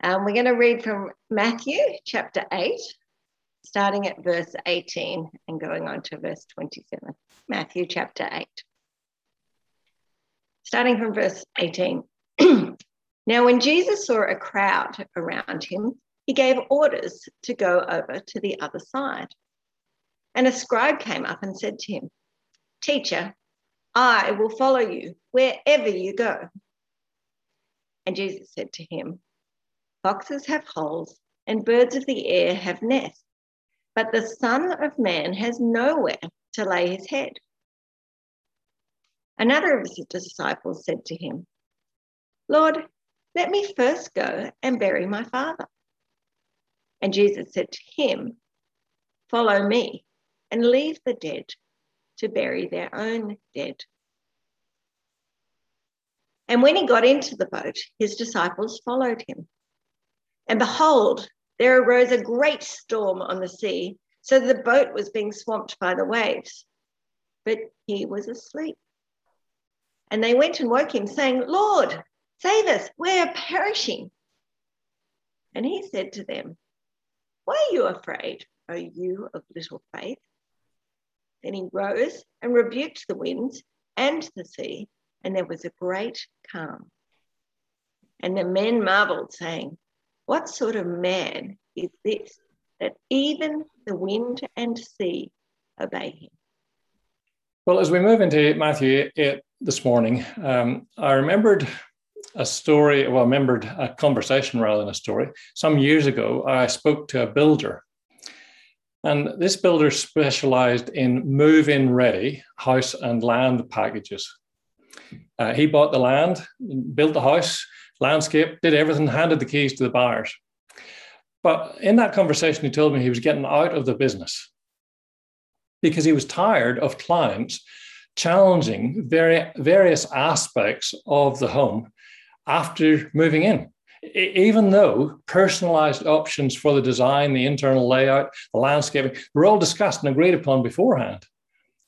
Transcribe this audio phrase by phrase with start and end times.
[0.00, 2.80] Um, we're going to read from Matthew chapter 8,
[3.64, 7.16] starting at verse 18 and going on to verse 27.
[7.48, 8.46] Matthew chapter 8.
[10.62, 12.04] Starting from verse 18.
[13.26, 15.94] now, when Jesus saw a crowd around him,
[16.26, 19.28] he gave orders to go over to the other side.
[20.36, 22.08] And a scribe came up and said to him,
[22.82, 23.34] Teacher,
[23.96, 26.48] I will follow you wherever you go.
[28.06, 29.18] And Jesus said to him,
[30.02, 33.24] Foxes have holes, and birds of the air have nests,
[33.94, 36.18] but the Son of Man has nowhere
[36.52, 37.32] to lay his head.
[39.38, 41.46] Another of his disciples said to him,
[42.48, 42.86] Lord,
[43.34, 45.66] let me first go and bury my father.
[47.00, 48.36] And Jesus said to him,
[49.30, 50.04] Follow me
[50.50, 51.44] and leave the dead
[52.18, 53.76] to bury their own dead.
[56.48, 59.46] And when he got into the boat, his disciples followed him.
[60.48, 65.32] And behold, there arose a great storm on the sea, so the boat was being
[65.32, 66.64] swamped by the waves.
[67.44, 68.76] But he was asleep.
[70.10, 72.02] And they went and woke him, saying, Lord,
[72.38, 74.10] save us, we're perishing.
[75.54, 76.56] And he said to them,
[77.44, 80.18] Why are you afraid, O you of little faith?
[81.42, 83.62] Then he rose and rebuked the winds
[83.96, 84.88] and the sea,
[85.22, 86.90] and there was a great calm.
[88.20, 89.76] And the men marveled, saying,
[90.28, 92.38] what sort of man is this
[92.80, 95.30] that even the wind and sea
[95.80, 96.28] obey him?
[97.64, 101.66] Well, as we move into Matthew 8 this morning, um, I remembered
[102.34, 105.30] a story, well, I remembered a conversation rather than a story.
[105.54, 107.82] Some years ago, I spoke to a builder.
[109.04, 114.30] And this builder specialized in move in ready house and land packages.
[115.38, 116.46] Uh, he bought the land,
[116.94, 117.64] built the house,
[118.00, 120.34] landscape, did everything, handed the keys to the buyers.
[121.42, 124.50] But in that conversation, he told me he was getting out of the business
[125.82, 127.64] because he was tired of clients
[128.16, 131.92] challenging very, various aspects of the home
[132.46, 133.70] after moving in.
[134.14, 140.02] Even though personalized options for the design, the internal layout, the landscaping were all discussed
[140.02, 141.24] and agreed upon beforehand.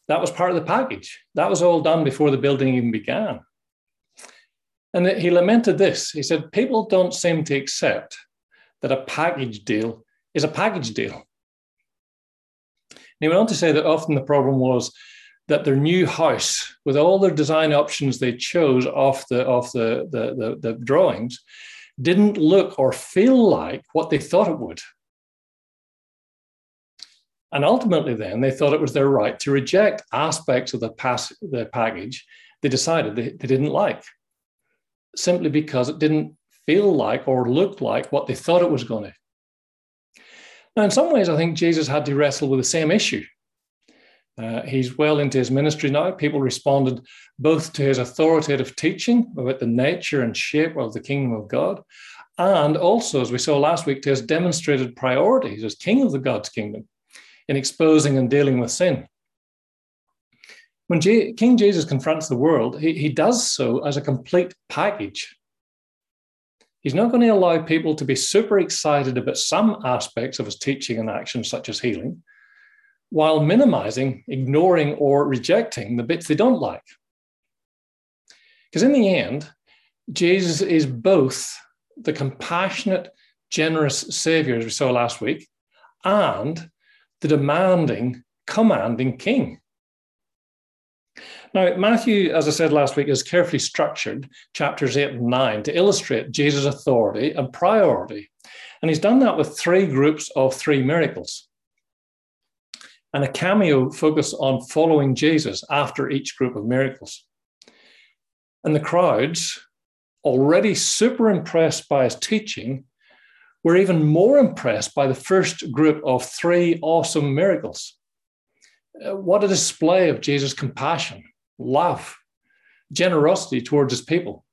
[0.09, 1.21] That was part of the package.
[1.35, 3.41] That was all done before the building even began.
[4.93, 6.11] And he lamented this.
[6.11, 8.17] He said, People don't seem to accept
[8.83, 11.13] that a package deal is a package deal.
[12.93, 14.93] And he went on to say that often the problem was
[15.49, 20.09] that their new house, with all their design options they chose off the off the,
[20.11, 21.39] the, the, the drawings,
[22.01, 24.81] didn't look or feel like what they thought it would.
[27.53, 31.33] And ultimately, then they thought it was their right to reject aspects of the, pass,
[31.43, 32.25] the package
[32.63, 34.05] they decided they, they didn't like
[35.17, 39.05] simply because it didn't feel like or look like what they thought it was going
[39.05, 39.15] to.
[40.77, 43.25] Now, in some ways, I think Jesus had to wrestle with the same issue.
[44.39, 46.11] Uh, he's well into his ministry now.
[46.13, 47.05] People responded
[47.39, 51.83] both to his authoritative teaching about the nature and shape of the kingdom of God,
[52.39, 56.19] and also, as we saw last week, to his demonstrated priorities as king of the
[56.19, 56.89] God's kingdom
[57.49, 59.07] in exposing and dealing with sin
[60.91, 65.37] when J- King Jesus confronts the world, he, he does so as a complete package.
[66.81, 70.59] He's not going to allow people to be super excited about some aspects of his
[70.59, 72.25] teaching and action, such as healing,
[73.11, 76.83] while minimizing, ignoring, or rejecting the bits they don't like.
[78.67, 79.49] Because in the end,
[80.13, 81.57] Jesus is both
[81.99, 83.11] the compassionate,
[83.49, 85.49] generous Savior, as we saw last week,
[86.05, 86.69] and
[87.21, 89.60] the demanding, commanding King.
[91.55, 95.77] Now, Matthew, as I said last week, is carefully structured chapters eight and nine to
[95.77, 98.31] illustrate Jesus' authority and priority.
[98.83, 101.49] And he's done that with three groups of three miracles
[103.13, 107.25] and a cameo focus on following Jesus after each group of miracles.
[108.63, 109.59] And the crowds,
[110.25, 112.85] already super impressed by his teaching,
[113.65, 117.97] were even more impressed by the first group of three awesome miracles.
[119.05, 121.25] Uh, what a display of Jesus' compassion
[121.59, 122.17] love,
[122.93, 124.45] generosity towards his people.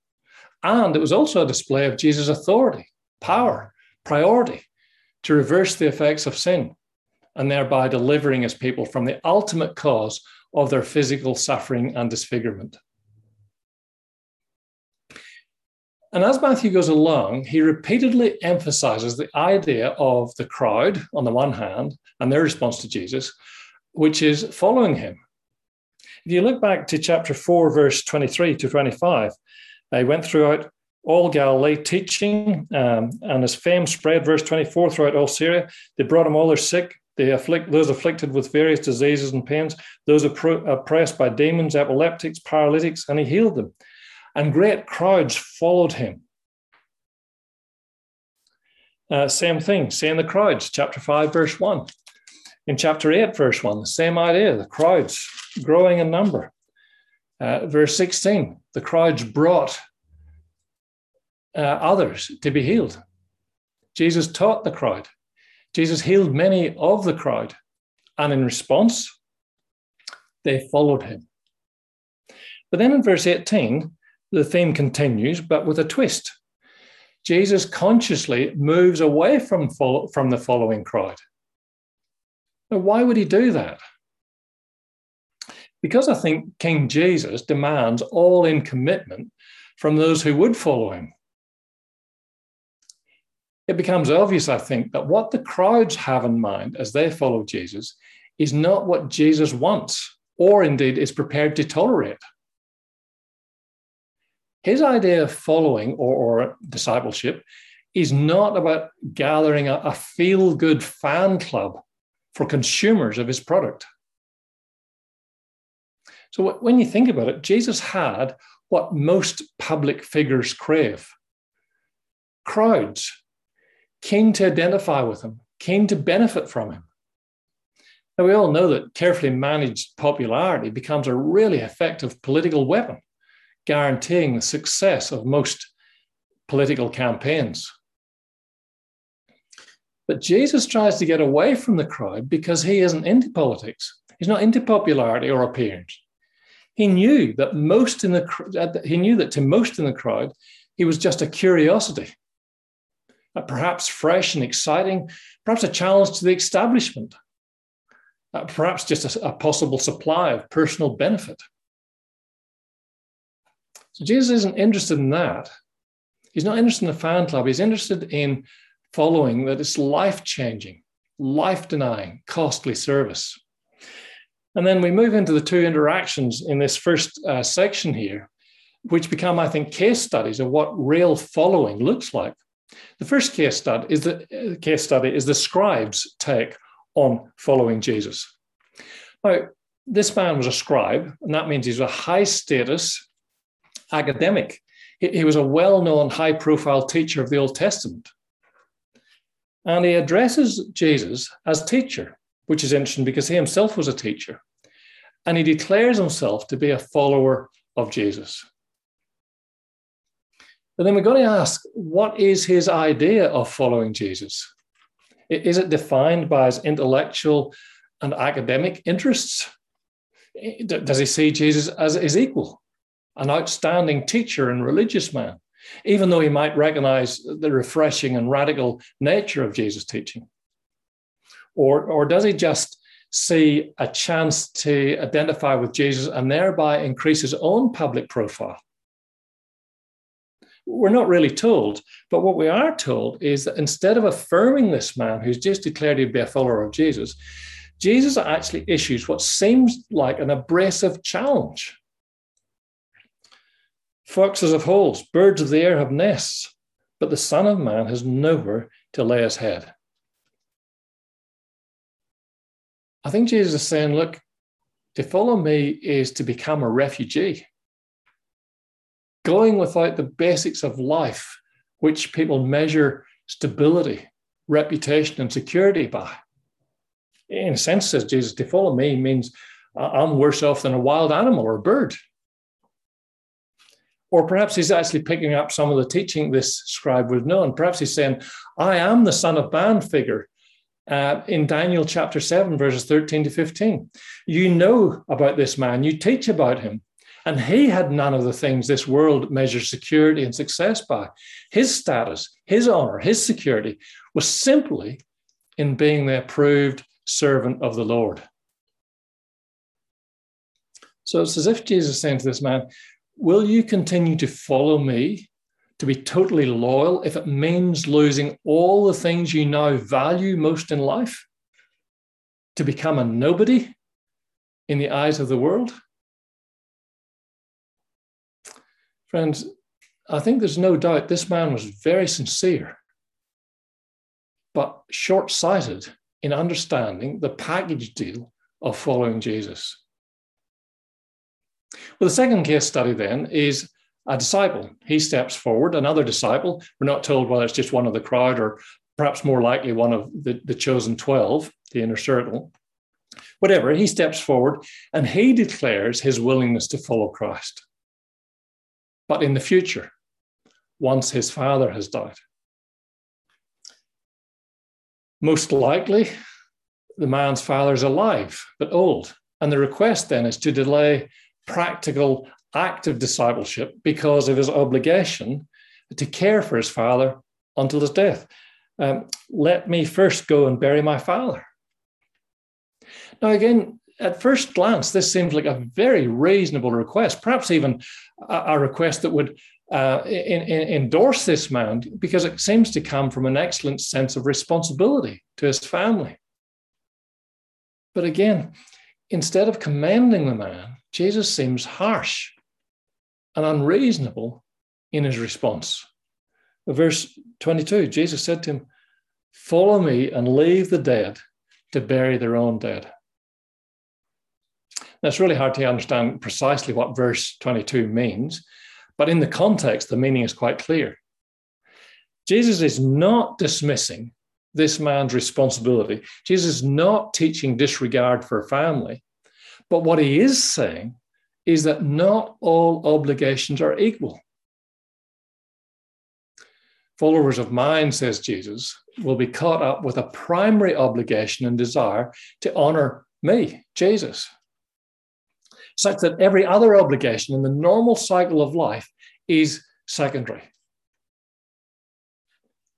[0.63, 2.87] And it was also a display of Jesus' authority,
[3.21, 3.73] power,
[4.03, 4.63] priority
[5.23, 6.75] to reverse the effects of sin
[7.35, 10.21] and thereby delivering his people from the ultimate cause
[10.53, 12.77] of their physical suffering and disfigurement.
[16.13, 21.33] And as Matthew goes along, he repeatedly emphasizes the idea of the crowd on the
[21.33, 23.31] one hand and their response to Jesus,
[23.97, 25.19] which is following him,
[26.25, 29.31] if you look back to chapter 4, verse 23 to 25,
[29.91, 30.69] I went throughout
[31.03, 35.69] all Galilee, teaching, um, and his fame spread, verse 24, throughout all Syria.
[35.97, 39.75] They brought him all their sick, they afflict those afflicted with various diseases and pains,
[40.05, 43.73] those oppressed by demons, epileptics, paralytics, and he healed them.
[44.35, 46.21] And great crowds followed him.
[49.09, 51.87] Uh, same thing, same the crowds, chapter 5, verse 1.
[52.67, 55.25] In chapter 8, verse 1, the same idea, the crowds
[55.63, 56.51] growing in number.
[57.39, 59.79] Uh, verse 16, the crowds brought
[61.55, 63.01] uh, others to be healed.
[63.95, 65.07] Jesus taught the crowd.
[65.73, 67.55] Jesus healed many of the crowd.
[68.17, 69.09] And in response,
[70.43, 71.27] they followed him.
[72.69, 73.91] But then in verse 18,
[74.31, 76.31] the theme continues, but with a twist.
[77.25, 81.17] Jesus consciously moves away from, follow, from the following crowd.
[82.69, 83.79] Now, why would he do that?
[85.81, 89.31] Because I think King Jesus demands all in commitment
[89.77, 91.13] from those who would follow him
[93.67, 97.43] it becomes obvious, I think, that what the crowds have in mind as they follow
[97.43, 97.95] Jesus
[98.39, 102.17] is not what Jesus wants or indeed is prepared to tolerate.
[104.63, 107.43] His idea of following or, or discipleship
[107.93, 111.79] is not about gathering a, a feel good fan club
[112.37, 113.87] for consumers of his product.
[116.31, 118.35] So, when you think about it, Jesus had
[118.69, 121.09] what most public figures crave
[122.45, 123.11] crowds
[124.03, 126.83] keen to identify with him, keen to benefit from him.
[128.17, 132.99] Now, we all know that carefully managed popularity becomes a really effective political weapon,
[133.65, 135.67] guaranteeing the success of most
[136.47, 137.71] political campaigns.
[140.07, 143.99] But Jesus tries to get away from the crowd because he isn't into politics.
[144.19, 145.99] He's not into popularity or appearance.
[146.75, 150.31] He knew that most in the he knew that to most in the crowd,
[150.75, 152.13] he was just a curiosity
[153.37, 155.09] uh, perhaps fresh and exciting,
[155.45, 157.13] perhaps a challenge to the establishment,
[158.47, 161.41] perhaps just a, a possible supply of personal benefit.
[163.93, 165.51] So Jesus isn't interested in that.
[166.31, 167.47] He's not interested in the fan club.
[167.47, 168.43] He's interested in
[168.97, 170.81] following that it's life changing,
[171.19, 173.39] life denying, costly service.
[174.55, 178.27] And then we move into the two interactions in this first uh, section here,
[178.81, 182.33] which become, I think, case studies of what real following looks like.
[182.97, 186.57] The first case study is the uh, case study is the scribe's take
[186.95, 188.25] on following Jesus.
[189.23, 189.49] Now,
[189.85, 193.07] this man was a scribe, and that means he's a high status
[193.91, 194.59] academic.
[194.99, 198.09] He, he was a well known, high profile teacher of the Old Testament.
[199.67, 204.41] And he addresses Jesus as teacher, which is interesting because he himself was a teacher.
[205.25, 208.43] And he declares himself to be a follower of Jesus.
[210.77, 214.49] But then we've got to ask what is his idea of following Jesus?
[215.29, 217.53] Is it defined by his intellectual
[218.01, 219.49] and academic interests?
[220.65, 222.61] Does he see Jesus as his equal,
[223.17, 225.39] an outstanding teacher and religious man,
[225.85, 230.27] even though he might recognize the refreshing and radical nature of Jesus' teaching?
[231.55, 232.79] Or, or does he just
[233.11, 238.59] see a chance to identify with Jesus and thereby increase his own public profile?
[240.65, 241.81] We're not really told.
[242.11, 245.97] But what we are told is that instead of affirming this man who's just declared
[245.97, 247.15] to be a follower of Jesus,
[247.79, 251.77] Jesus actually issues what seems like an abrasive challenge.
[254.07, 256.53] Foxes have holes, birds of the air have nests,
[256.99, 259.73] but the Son of Man has nowhere to lay his head.
[263.03, 264.19] I think Jesus is saying, look,
[264.95, 267.45] to follow me is to become a refugee
[269.25, 271.37] going without the basics of life,
[271.79, 274.07] which people measure stability,
[274.47, 276.09] reputation, and security by.
[277.27, 279.33] In a sense, says Jesus, to follow me means
[279.75, 281.93] I'm worse off than a wild animal or a bird.
[284.09, 287.53] Or perhaps he's actually picking up some of the teaching this scribe would have known.
[287.53, 288.21] Perhaps he's saying,
[288.57, 290.29] I am the son of man figure
[290.89, 293.89] uh, in Daniel chapter 7, verses 13 to 15.
[294.25, 296.81] You know about this man, you teach about him.
[297.25, 301.09] And he had none of the things this world measures security and success by.
[301.51, 303.79] His status, his honor, his security
[304.13, 305.01] was simply
[305.57, 308.21] in being the approved servant of the Lord.
[311.03, 312.67] So it's as if Jesus is saying to this man,
[313.17, 315.27] Will you continue to follow me,
[315.79, 320.71] to be totally loyal, if it means losing all the things you now value most
[320.71, 321.25] in life?
[322.55, 323.73] To become a nobody
[324.67, 325.73] in the eyes of the world?
[329.07, 329.45] Friends,
[330.09, 332.77] I think there's no doubt this man was very sincere,
[334.53, 335.87] but short sighted
[336.21, 338.31] in understanding the package deal
[338.61, 339.83] of following Jesus.
[341.73, 343.69] Well, the second case study then is
[344.07, 344.69] a disciple.
[344.85, 346.63] He steps forward, another disciple.
[346.79, 348.59] We're not told whether it's just one of the crowd or
[348.97, 352.51] perhaps more likely one of the, the chosen 12, the inner circle.
[353.39, 357.65] Whatever, he steps forward and he declares his willingness to follow Christ.
[359.07, 359.91] But in the future,
[360.79, 362.15] once his father has died.
[365.21, 366.09] Most likely,
[366.97, 369.15] the man's father is alive but old.
[369.39, 371.09] And the request then is to delay
[371.47, 375.47] practical, active discipleship because of his obligation
[375.95, 377.17] to care for his father
[377.55, 378.27] until his death.
[378.79, 381.45] Um, let me first go and bury my father.
[383.21, 387.81] Now, again, at first glance, this seems like a very reasonable request, perhaps even
[388.29, 389.39] a, a request that would
[389.71, 394.15] uh, in, in, endorse this man because it seems to come from an excellent sense
[394.15, 396.17] of responsibility to his family.
[397.93, 398.53] But again,
[399.09, 402.31] instead of commending the man, Jesus seems harsh
[403.35, 404.43] and unreasonable
[404.91, 405.85] in his response.
[406.67, 408.65] Verse 22 Jesus said to him,
[409.31, 411.19] Follow me and leave the dead
[411.73, 412.91] to bury their own dead.
[415.03, 418.43] Now, it's really hard to understand precisely what verse 22 means,
[418.97, 420.97] but in the context, the meaning is quite clear.
[422.27, 424.13] Jesus is not dismissing
[424.55, 426.01] this man's responsibility.
[426.25, 429.03] Jesus is not teaching disregard for family.
[429.69, 430.95] But what he is saying
[431.45, 434.19] is that not all obligations are equal.
[436.99, 442.11] Followers of mine, says Jesus, will be caught up with a primary obligation and desire
[442.41, 444.27] to honor me, Jesus,
[445.77, 448.89] such that every other obligation in the normal cycle of life
[449.27, 450.43] is secondary.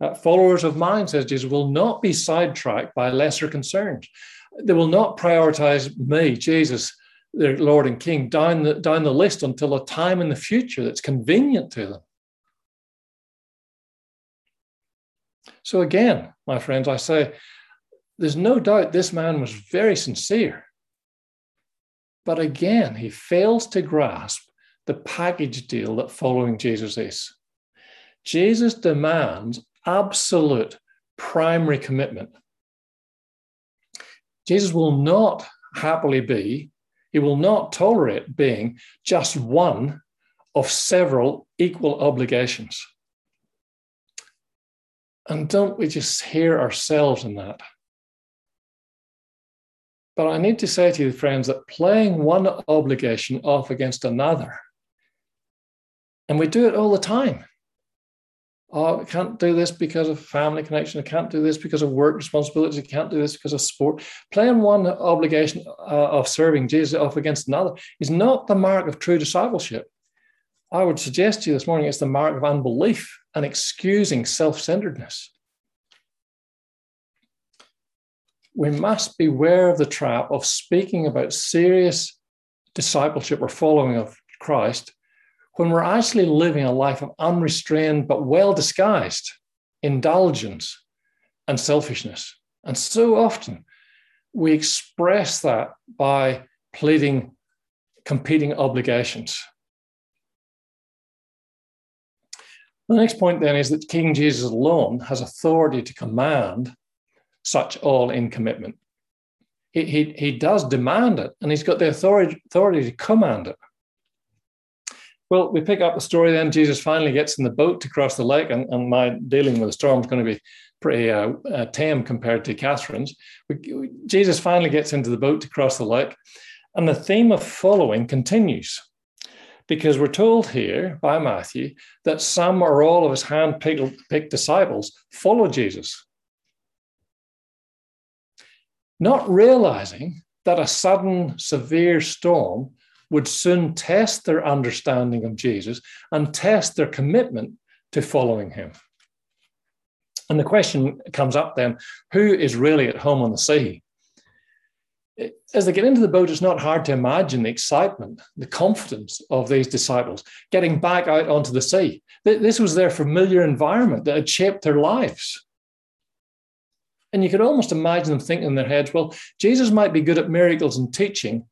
[0.02, 4.08] Uh, followers of mine, says Jesus, will not be sidetracked by lesser concerns.
[4.64, 6.96] They will not prioritize me, Jesus,
[7.34, 10.84] their Lord and King, down the, down the list until a time in the future
[10.84, 12.02] that's convenient to them.
[15.64, 17.34] So, again, my friends, I say,
[18.18, 20.66] there's no doubt this man was very sincere.
[22.26, 24.42] But again, he fails to grasp
[24.88, 27.34] the package deal that following Jesus is.
[28.26, 30.78] Jesus demands absolute
[31.18, 32.30] primary commitment.
[34.50, 36.72] Jesus will not happily be,
[37.12, 40.02] he will not tolerate being just one
[40.56, 42.84] of several equal obligations.
[45.30, 47.62] And don't we just hear ourselves in that?
[50.16, 54.60] But I need to say to you, friends, that playing one obligation off against another,
[56.28, 57.46] and we do it all the time
[58.72, 61.00] oh, I can't do this because of family connection.
[61.00, 62.80] I can't do this because of work responsibilities.
[62.80, 64.04] I can't do this because of sport.
[64.32, 69.00] Playing one obligation uh, of serving Jesus off against another is not the mark of
[69.00, 69.88] true discipleship.
[70.72, 74.60] I would suggest to you this morning it's the mark of unbelief and excusing self
[74.60, 75.32] centeredness.
[78.56, 82.20] We must beware of the trap of speaking about serious
[82.76, 84.94] discipleship or following of Christ
[85.60, 89.30] when we're actually living a life of unrestrained but well disguised
[89.84, 90.82] indulgence
[91.50, 92.34] and selfishness.
[92.64, 93.66] And so often
[94.32, 97.36] we express that by pleading
[98.06, 99.44] competing obligations.
[102.88, 106.74] The next point then is that King Jesus alone has authority to command
[107.44, 108.78] such all in commitment.
[109.74, 113.58] He, he, he does demand it, and he's got the authority, authority to command it.
[115.30, 116.52] Well, we pick up the story then.
[116.52, 119.70] Jesus finally gets in the boat to cross the lake, and, and my dealing with
[119.70, 120.42] the storm is going to be
[120.82, 123.16] pretty uh, uh, tame compared to Catherine's.
[123.48, 126.16] We, Jesus finally gets into the boat to cross the lake,
[126.76, 128.82] and the theme of following continues
[129.68, 134.92] because we're told here by Matthew that some or all of his hand picked disciples
[135.12, 136.06] follow Jesus.
[139.00, 142.72] Not realizing that a sudden severe storm
[143.10, 147.54] would soon test their understanding of Jesus and test their commitment
[147.92, 148.72] to following him.
[150.30, 151.78] And the question comes up then
[152.14, 153.82] who is really at home on the sea?
[155.54, 159.22] As they get into the boat, it's not hard to imagine the excitement, the confidence
[159.32, 162.04] of these disciples getting back out onto the sea.
[162.24, 165.46] This was their familiar environment that had shaped their lives.
[167.12, 170.20] And you could almost imagine them thinking in their heads, well, Jesus might be good
[170.20, 171.48] at miracles and teaching,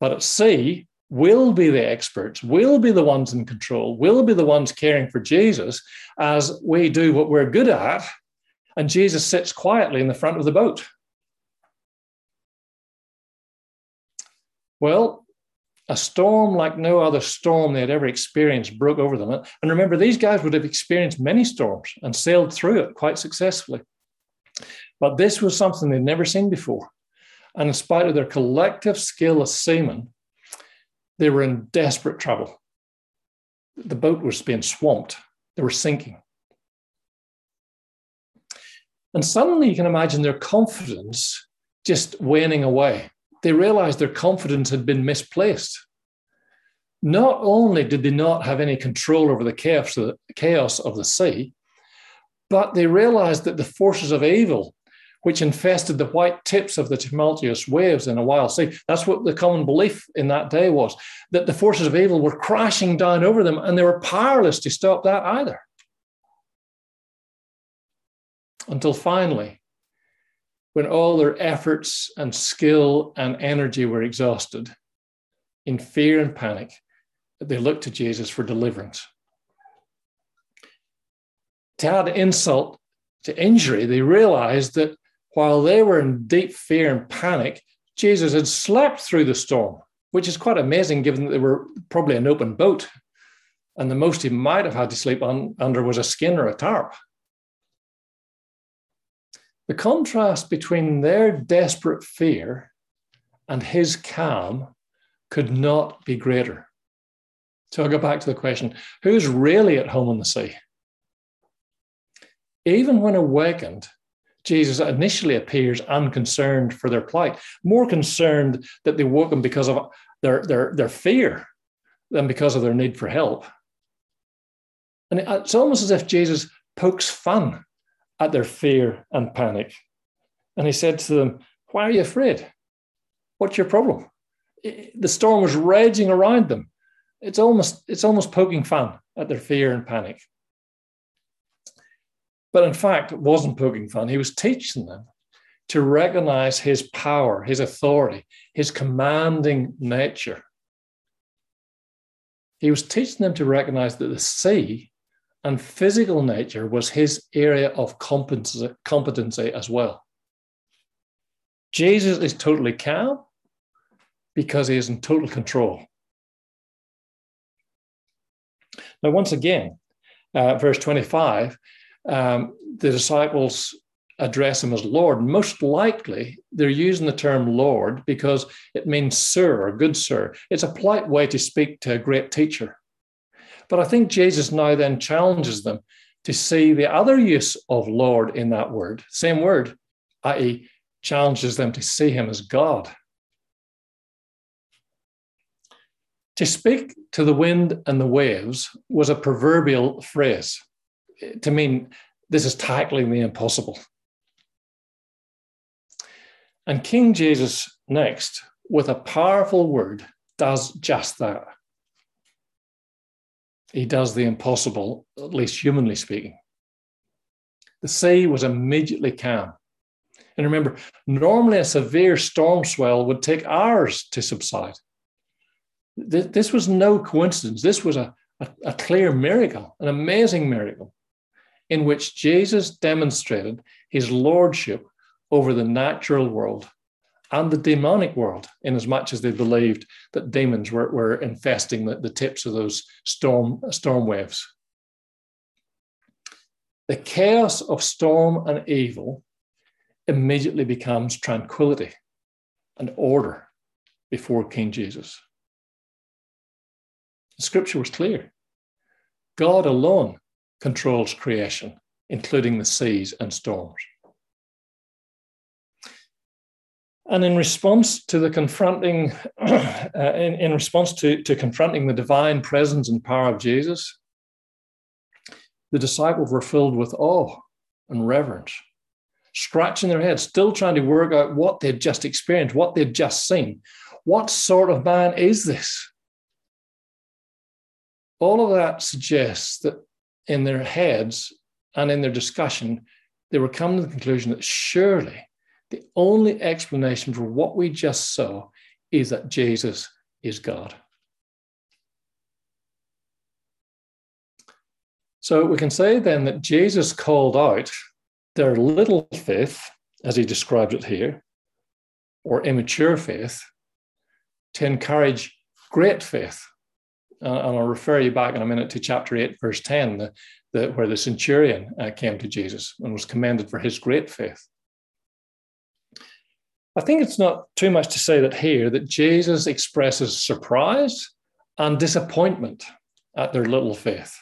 [0.00, 4.34] but at sea, will be the experts, will be the ones in control, will be
[4.34, 5.82] the ones caring for Jesus
[6.18, 8.06] as we do what we're good at,
[8.76, 10.86] and Jesus sits quietly in the front of the boat.
[14.80, 15.26] Well,
[15.88, 19.42] a storm like no other storm they had ever experienced broke over them.
[19.62, 23.80] And remember, these guys would have experienced many storms and sailed through it quite successfully.
[25.00, 26.90] But this was something they'd never seen before.
[27.56, 30.12] And in spite of their collective skill as seamen,
[31.18, 32.60] they were in desperate trouble.
[33.76, 35.16] The boat was being swamped,
[35.56, 36.20] they were sinking.
[39.14, 41.46] And suddenly you can imagine their confidence
[41.84, 43.10] just waning away.
[43.42, 45.86] They realized their confidence had been misplaced.
[47.02, 49.52] Not only did they not have any control over the
[50.34, 51.52] chaos of the, sea,
[52.50, 54.74] but they realized that the forces of evil
[55.28, 58.72] which infested the white tips of the tumultuous waves in a wild sea.
[58.88, 60.96] That's what the common belief in that day was
[61.32, 64.70] that the forces of evil were crashing down over them, and they were powerless to
[64.70, 65.60] stop that either.
[68.68, 69.60] Until finally,
[70.72, 74.74] when all their efforts and skill and energy were exhausted,
[75.66, 76.72] in fear and panic,
[77.38, 79.06] they looked to Jesus for deliverance.
[81.80, 82.80] To add insult
[83.24, 84.97] to injury, they realized that
[85.38, 87.62] while they were in deep fear and panic,
[87.94, 89.80] Jesus had slept through the storm,
[90.10, 92.88] which is quite amazing given that they were probably an open boat.
[93.76, 96.48] And the most he might have had to sleep on, under was a skin or
[96.48, 96.92] a tarp.
[99.68, 102.72] The contrast between their desperate fear
[103.48, 104.74] and his calm
[105.30, 106.66] could not be greater.
[107.70, 110.56] So I'll go back to the question who's really at home on the sea?
[112.64, 113.86] Even when awakened,
[114.48, 119.90] Jesus initially appears unconcerned for their plight, more concerned that they woke him because of
[120.22, 121.46] their, their, their fear
[122.10, 123.44] than because of their need for help.
[125.10, 127.62] And it's almost as if Jesus pokes fun
[128.20, 129.74] at their fear and panic.
[130.56, 131.38] And he said to them,
[131.72, 132.50] Why are you afraid?
[133.36, 134.06] What's your problem?
[134.64, 136.70] The storm was raging around them.
[137.20, 140.20] It's almost, it's almost poking fun at their fear and panic.
[142.52, 144.08] But in fact, it wasn't poking fun.
[144.08, 145.06] He was teaching them
[145.68, 150.42] to recognize his power, his authority, his commanding nature.
[152.58, 154.90] He was teaching them to recognize that the sea
[155.44, 160.04] and physical nature was his area of competency, as well.
[161.70, 163.20] Jesus is totally calm
[164.34, 165.84] because he is in total control.
[169.02, 169.78] Now, once again,
[170.34, 171.56] uh, verse 25
[172.08, 173.74] um, the disciples
[174.18, 175.22] address him as Lord.
[175.22, 180.34] Most likely, they're using the term Lord because it means sir or good sir.
[180.50, 182.76] It's a polite way to speak to a great teacher.
[183.68, 185.80] But I think Jesus now then challenges them
[186.24, 189.76] to see the other use of Lord in that word, same word,
[190.24, 190.68] i.e.,
[191.02, 192.90] challenges them to see him as God.
[196.36, 200.60] To speak to the wind and the waves was a proverbial phrase
[201.42, 201.90] to mean
[202.30, 203.78] this is tackling the impossible.
[206.66, 210.04] And King Jesus next, with a powerful word,
[210.36, 211.46] does just that.
[213.72, 216.38] He does the impossible, at least humanly speaking.
[217.82, 219.54] The sea was immediately calm.
[220.36, 220.76] And remember,
[221.06, 224.74] normally a severe storm swell would take hours to subside.
[225.96, 227.62] This was no coincidence.
[227.62, 230.94] This was a, a, a clear miracle, an amazing miracle
[231.70, 234.86] in which Jesus demonstrated his lordship
[235.30, 236.68] over the natural world
[237.30, 241.84] and the demonic world, in as much as they believed that demons were, were infesting
[241.84, 244.46] the, the tips of those storm, storm waves.
[246.88, 249.22] The chaos of storm and evil
[250.06, 251.92] immediately becomes tranquility
[252.78, 253.46] and order
[254.10, 255.20] before King Jesus.
[257.36, 258.32] The scripture was clear.
[259.36, 260.18] God alone
[260.60, 261.76] controls creation,
[262.08, 263.76] including the seas and storms.
[267.10, 272.42] And in response to the confronting, uh, in, in response to, to confronting the divine
[272.42, 273.96] presence and power of Jesus,
[275.72, 277.34] the disciples were filled with awe
[277.88, 278.52] and reverence,
[279.34, 283.26] scratching their heads, still trying to work out what they'd just experienced, what they'd just
[283.26, 283.62] seen.
[284.04, 285.90] What sort of man is this?
[288.20, 289.82] All of that suggests that
[290.28, 291.32] in their heads
[291.74, 292.84] and in their discussion,
[293.30, 295.26] they were coming to the conclusion that surely
[295.70, 298.48] the only explanation for what we just saw
[298.90, 299.88] is that Jesus
[300.22, 300.74] is God.
[305.20, 307.70] So we can say then that Jesus called out
[308.34, 309.60] their little faith,
[310.04, 311.22] as he describes it here,
[312.24, 313.42] or immature faith,
[314.54, 315.36] to encourage
[315.70, 316.46] great faith
[317.22, 320.12] uh, and I'll refer you back in a minute to chapter 8, verse 10, the,
[320.52, 324.46] the, where the centurion uh, came to Jesus and was commended for his great faith.
[326.76, 331.10] I think it's not too much to say that here that Jesus expresses surprise
[331.58, 332.64] and disappointment
[333.16, 334.16] at their little faith,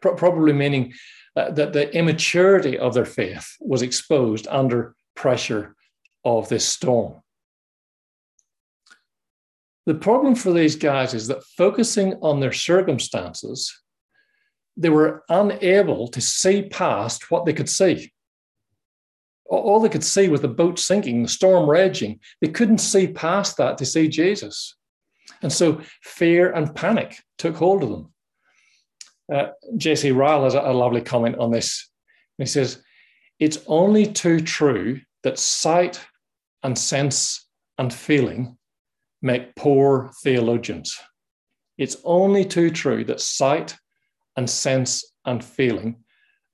[0.00, 0.94] Pro- probably meaning
[1.36, 5.74] uh, that the immaturity of their faith was exposed under pressure
[6.24, 7.21] of this storm.
[9.86, 13.82] The problem for these guys is that focusing on their circumstances,
[14.76, 18.12] they were unable to see past what they could see
[19.58, 22.20] all they could see was the boat sinking, the storm raging.
[22.40, 24.76] They couldn't see past that to see Jesus.
[25.42, 28.12] And so fear and panic took hold of them.
[29.32, 30.10] Uh, J.C.
[30.10, 31.90] Ryle has a, a lovely comment on this.
[32.38, 32.82] He says,
[33.38, 36.00] It's only too true that sight
[36.62, 37.46] and sense
[37.78, 38.56] and feeling
[39.22, 40.98] make poor theologians.
[41.78, 43.76] It's only too true that sight
[44.36, 46.04] and sense and feeling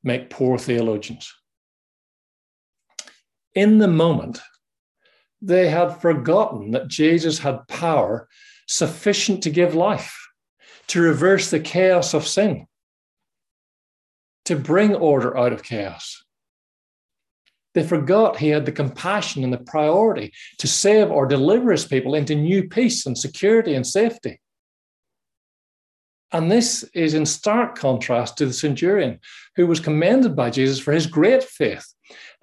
[0.05, 1.33] make poor theologians
[3.59, 4.39] in the moment,
[5.43, 8.29] they had forgotten that Jesus had power
[8.69, 10.17] sufficient to give life,
[10.87, 12.67] to reverse the chaos of sin,
[14.45, 16.25] to bring order out of chaos.
[17.79, 22.17] They forgot he had the compassion and the priority to save or deliver his people
[22.17, 24.41] into new peace and security and safety.
[26.33, 29.21] And this is in stark contrast to the centurion
[29.55, 31.87] who was commended by Jesus for his great faith.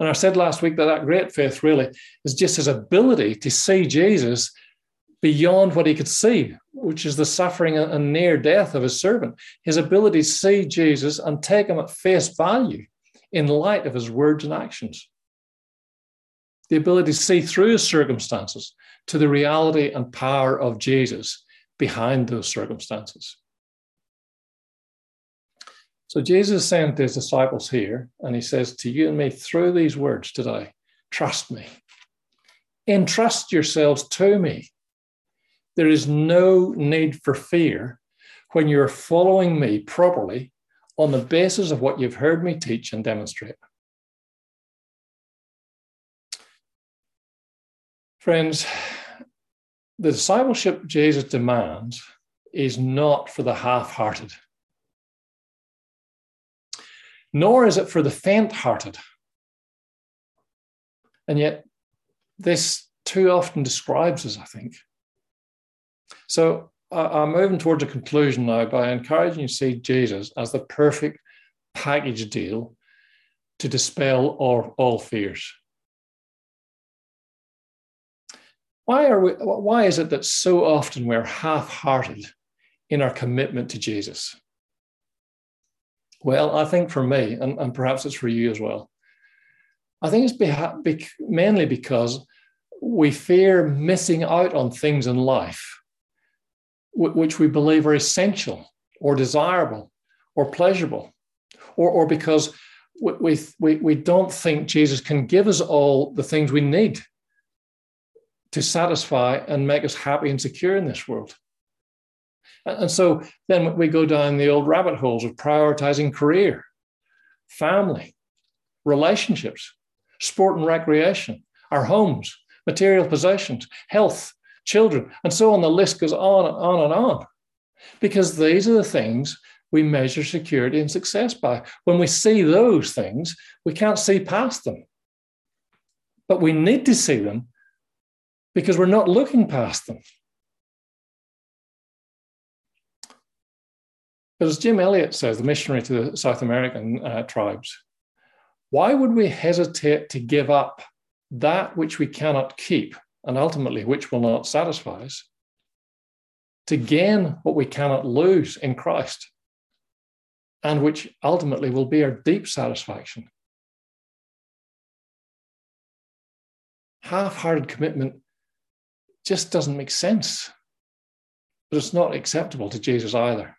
[0.00, 1.90] And I said last week that that great faith really
[2.24, 4.50] is just his ability to see Jesus
[5.20, 9.34] beyond what he could see, which is the suffering and near death of his servant.
[9.64, 12.86] His ability to see Jesus and take him at face value
[13.32, 15.10] in light of his words and actions.
[16.70, 18.74] The ability to see through circumstances
[19.06, 21.44] to the reality and power of Jesus
[21.78, 23.36] behind those circumstances.
[26.08, 29.96] So Jesus sent his disciples here, and he says to you and me through these
[29.96, 30.72] words today,
[31.10, 31.66] trust me.
[32.86, 34.68] Entrust yourselves to me.
[35.74, 38.00] There is no need for fear
[38.52, 40.52] when you're following me properly
[40.96, 43.56] on the basis of what you've heard me teach and demonstrate.
[48.26, 48.66] Friends,
[49.98, 52.02] the discipleship Jesus demands
[52.52, 54.32] is not for the half hearted
[57.36, 58.96] nor is it for the faint hearted.
[61.28, 61.64] And yet,
[62.38, 64.74] this too often describes us, I think.
[66.28, 70.60] So I'm moving towards a conclusion now by encouraging you to see Jesus as the
[70.60, 71.18] perfect
[71.74, 72.74] package deal
[73.58, 75.52] to dispel all, all fears.
[78.86, 82.24] Why, are we, why is it that so often we're half hearted
[82.88, 84.40] in our commitment to Jesus?
[86.22, 88.88] Well, I think for me, and, and perhaps it's for you as well,
[90.00, 92.24] I think it's beha- be- mainly because
[92.80, 95.80] we fear missing out on things in life
[96.94, 98.70] w- which we believe are essential
[99.00, 99.90] or desirable
[100.36, 101.12] or pleasurable,
[101.76, 102.54] or, or because
[103.02, 107.00] we, we, we don't think Jesus can give us all the things we need
[108.56, 111.36] to satisfy and make us happy and secure in this world.
[112.64, 116.64] And so then we go down the old rabbit holes of prioritizing career,
[117.48, 118.16] family,
[118.86, 119.74] relationships,
[120.22, 122.34] sport and recreation, our homes,
[122.66, 124.32] material possessions, health,
[124.64, 125.60] children, and so on.
[125.60, 127.26] The list goes on and on and on.
[128.00, 129.38] Because these are the things
[129.70, 131.62] we measure security and success by.
[131.84, 134.86] When we see those things, we can't see past them.
[136.26, 137.48] But we need to see them
[138.56, 139.98] because we're not looking past them.
[144.40, 147.76] But as Jim Elliot says, the missionary to the South American uh, tribes,
[148.70, 150.82] why would we hesitate to give up
[151.32, 155.22] that which we cannot keep and ultimately which will not satisfy us
[156.68, 159.30] to gain what we cannot lose in Christ
[160.62, 163.28] and which ultimately will be our deep satisfaction?
[167.02, 168.22] Half hearted commitment
[169.26, 170.50] just doesn't make sense,
[171.70, 173.56] but it's not acceptable to Jesus either.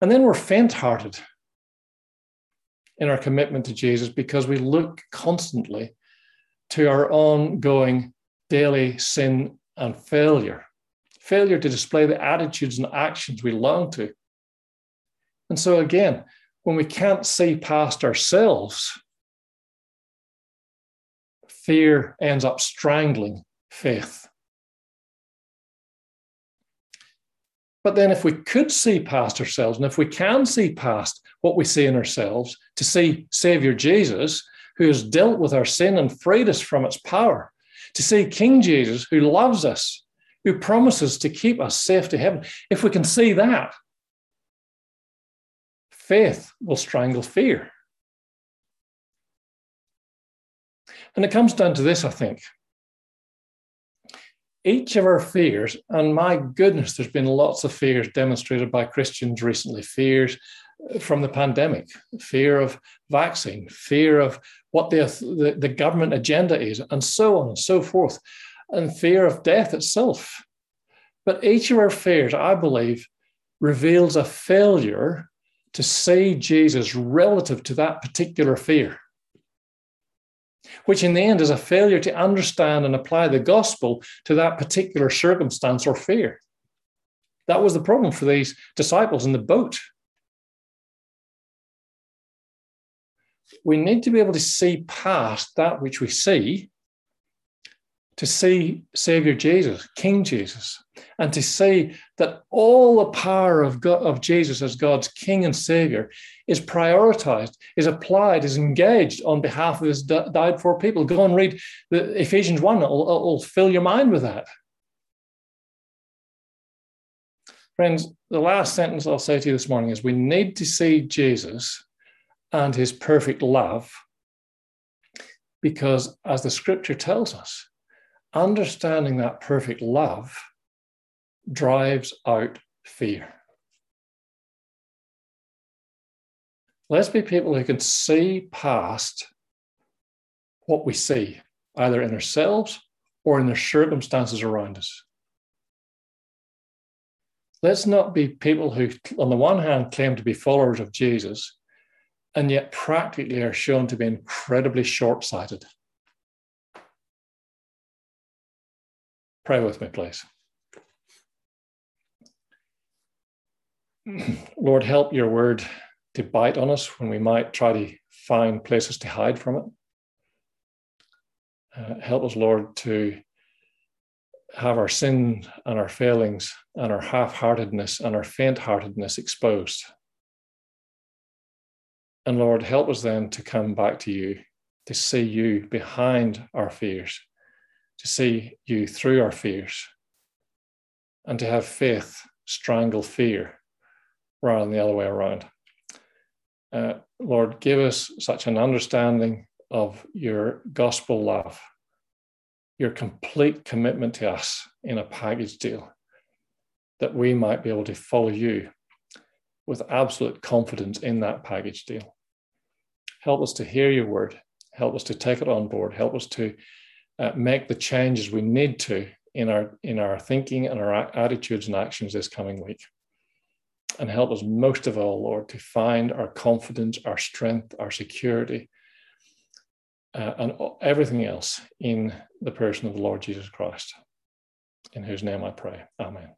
[0.00, 1.18] And then we're faint hearted
[2.98, 5.94] in our commitment to Jesus because we look constantly
[6.70, 8.14] to our ongoing
[8.48, 10.64] daily sin and failure,
[11.20, 14.12] failure to display the attitudes and actions we long to.
[15.50, 16.24] And so, again,
[16.62, 18.90] when we can't see past ourselves,
[21.64, 24.28] fear ends up strangling faith.
[27.84, 31.56] But then, if we could see past ourselves, and if we can see past what
[31.56, 34.46] we see in ourselves to see Savior Jesus,
[34.76, 37.50] who has dealt with our sin and freed us from its power,
[37.94, 40.04] to see King Jesus, who loves us,
[40.44, 43.74] who promises to keep us safe to heaven, if we can see that,
[45.90, 47.71] faith will strangle fear.
[51.14, 52.40] And it comes down to this, I think.
[54.64, 59.42] Each of our fears, and my goodness, there's been lots of fears demonstrated by Christians
[59.42, 60.38] recently fears
[61.00, 61.88] from the pandemic,
[62.20, 62.78] fear of
[63.10, 64.38] vaccine, fear of
[64.70, 68.18] what the, the, the government agenda is, and so on and so forth,
[68.70, 70.42] and fear of death itself.
[71.24, 73.06] But each of our fears, I believe,
[73.60, 75.28] reveals a failure
[75.74, 78.98] to see Jesus relative to that particular fear,
[80.86, 84.58] which in the end is a failure to understand and apply the gospel to that
[84.58, 86.40] particular circumstance or fear.
[87.48, 89.78] That was the problem for these disciples in the boat.
[93.64, 96.70] We need to be able to see past that which we see
[98.22, 100.80] to see Savior Jesus, King Jesus,
[101.18, 105.56] and to see that all the power of, God, of Jesus as God's King and
[105.56, 106.08] Savior
[106.46, 111.04] is prioritized, is applied, is engaged on behalf of His died for people.
[111.04, 111.58] Go and read
[111.90, 114.46] the Ephesians 1, it'll, it'll fill your mind with that.
[117.74, 121.00] Friends, the last sentence I'll say to you this morning is we need to see
[121.00, 121.84] Jesus
[122.52, 123.90] and his perfect love
[125.60, 127.66] because, as the scripture tells us,
[128.34, 130.36] understanding that perfect love
[131.50, 133.34] drives out fear.
[136.88, 139.26] Let's be people who can see past
[140.66, 141.40] what we see,
[141.76, 142.80] either in ourselves
[143.24, 145.02] or in the circumstances around us.
[147.62, 151.56] Let's not be people who, on the one hand, claim to be followers of Jesus
[152.34, 155.64] and yet practically are shown to be incredibly short sighted.
[159.44, 160.24] Pray with me, please.
[164.56, 165.64] Lord, help your word
[166.14, 169.64] to bite on us when we might try to find places to hide from it.
[171.76, 173.18] Uh, help us, Lord, to
[174.54, 179.84] have our sin and our failings and our half heartedness and our faint heartedness exposed.
[182.26, 184.40] And Lord, help us then to come back to you,
[184.86, 187.18] to see you behind our fears,
[188.02, 189.86] to see you through our fears
[191.24, 193.60] and to have faith strangle fear
[194.42, 195.46] rather than the other way around.
[196.72, 201.60] Uh, Lord, give us such an understanding of your gospel love,
[202.76, 205.88] your complete commitment to us in a package deal,
[206.98, 208.68] that we might be able to follow you
[209.68, 212.16] with absolute confidence in that package deal.
[213.20, 214.40] Help us to hear your word,
[214.72, 216.54] help us to take it on board, help us to
[217.22, 221.68] uh, make the changes we need to in our in our thinking and our attitudes
[221.68, 222.80] and actions this coming week.
[223.98, 228.70] And help us most of all lord to find our confidence our strength our security
[230.14, 233.94] uh, and everything else in the person of the lord jesus christ.
[234.94, 235.84] In whose name i pray.
[236.00, 236.30] Amen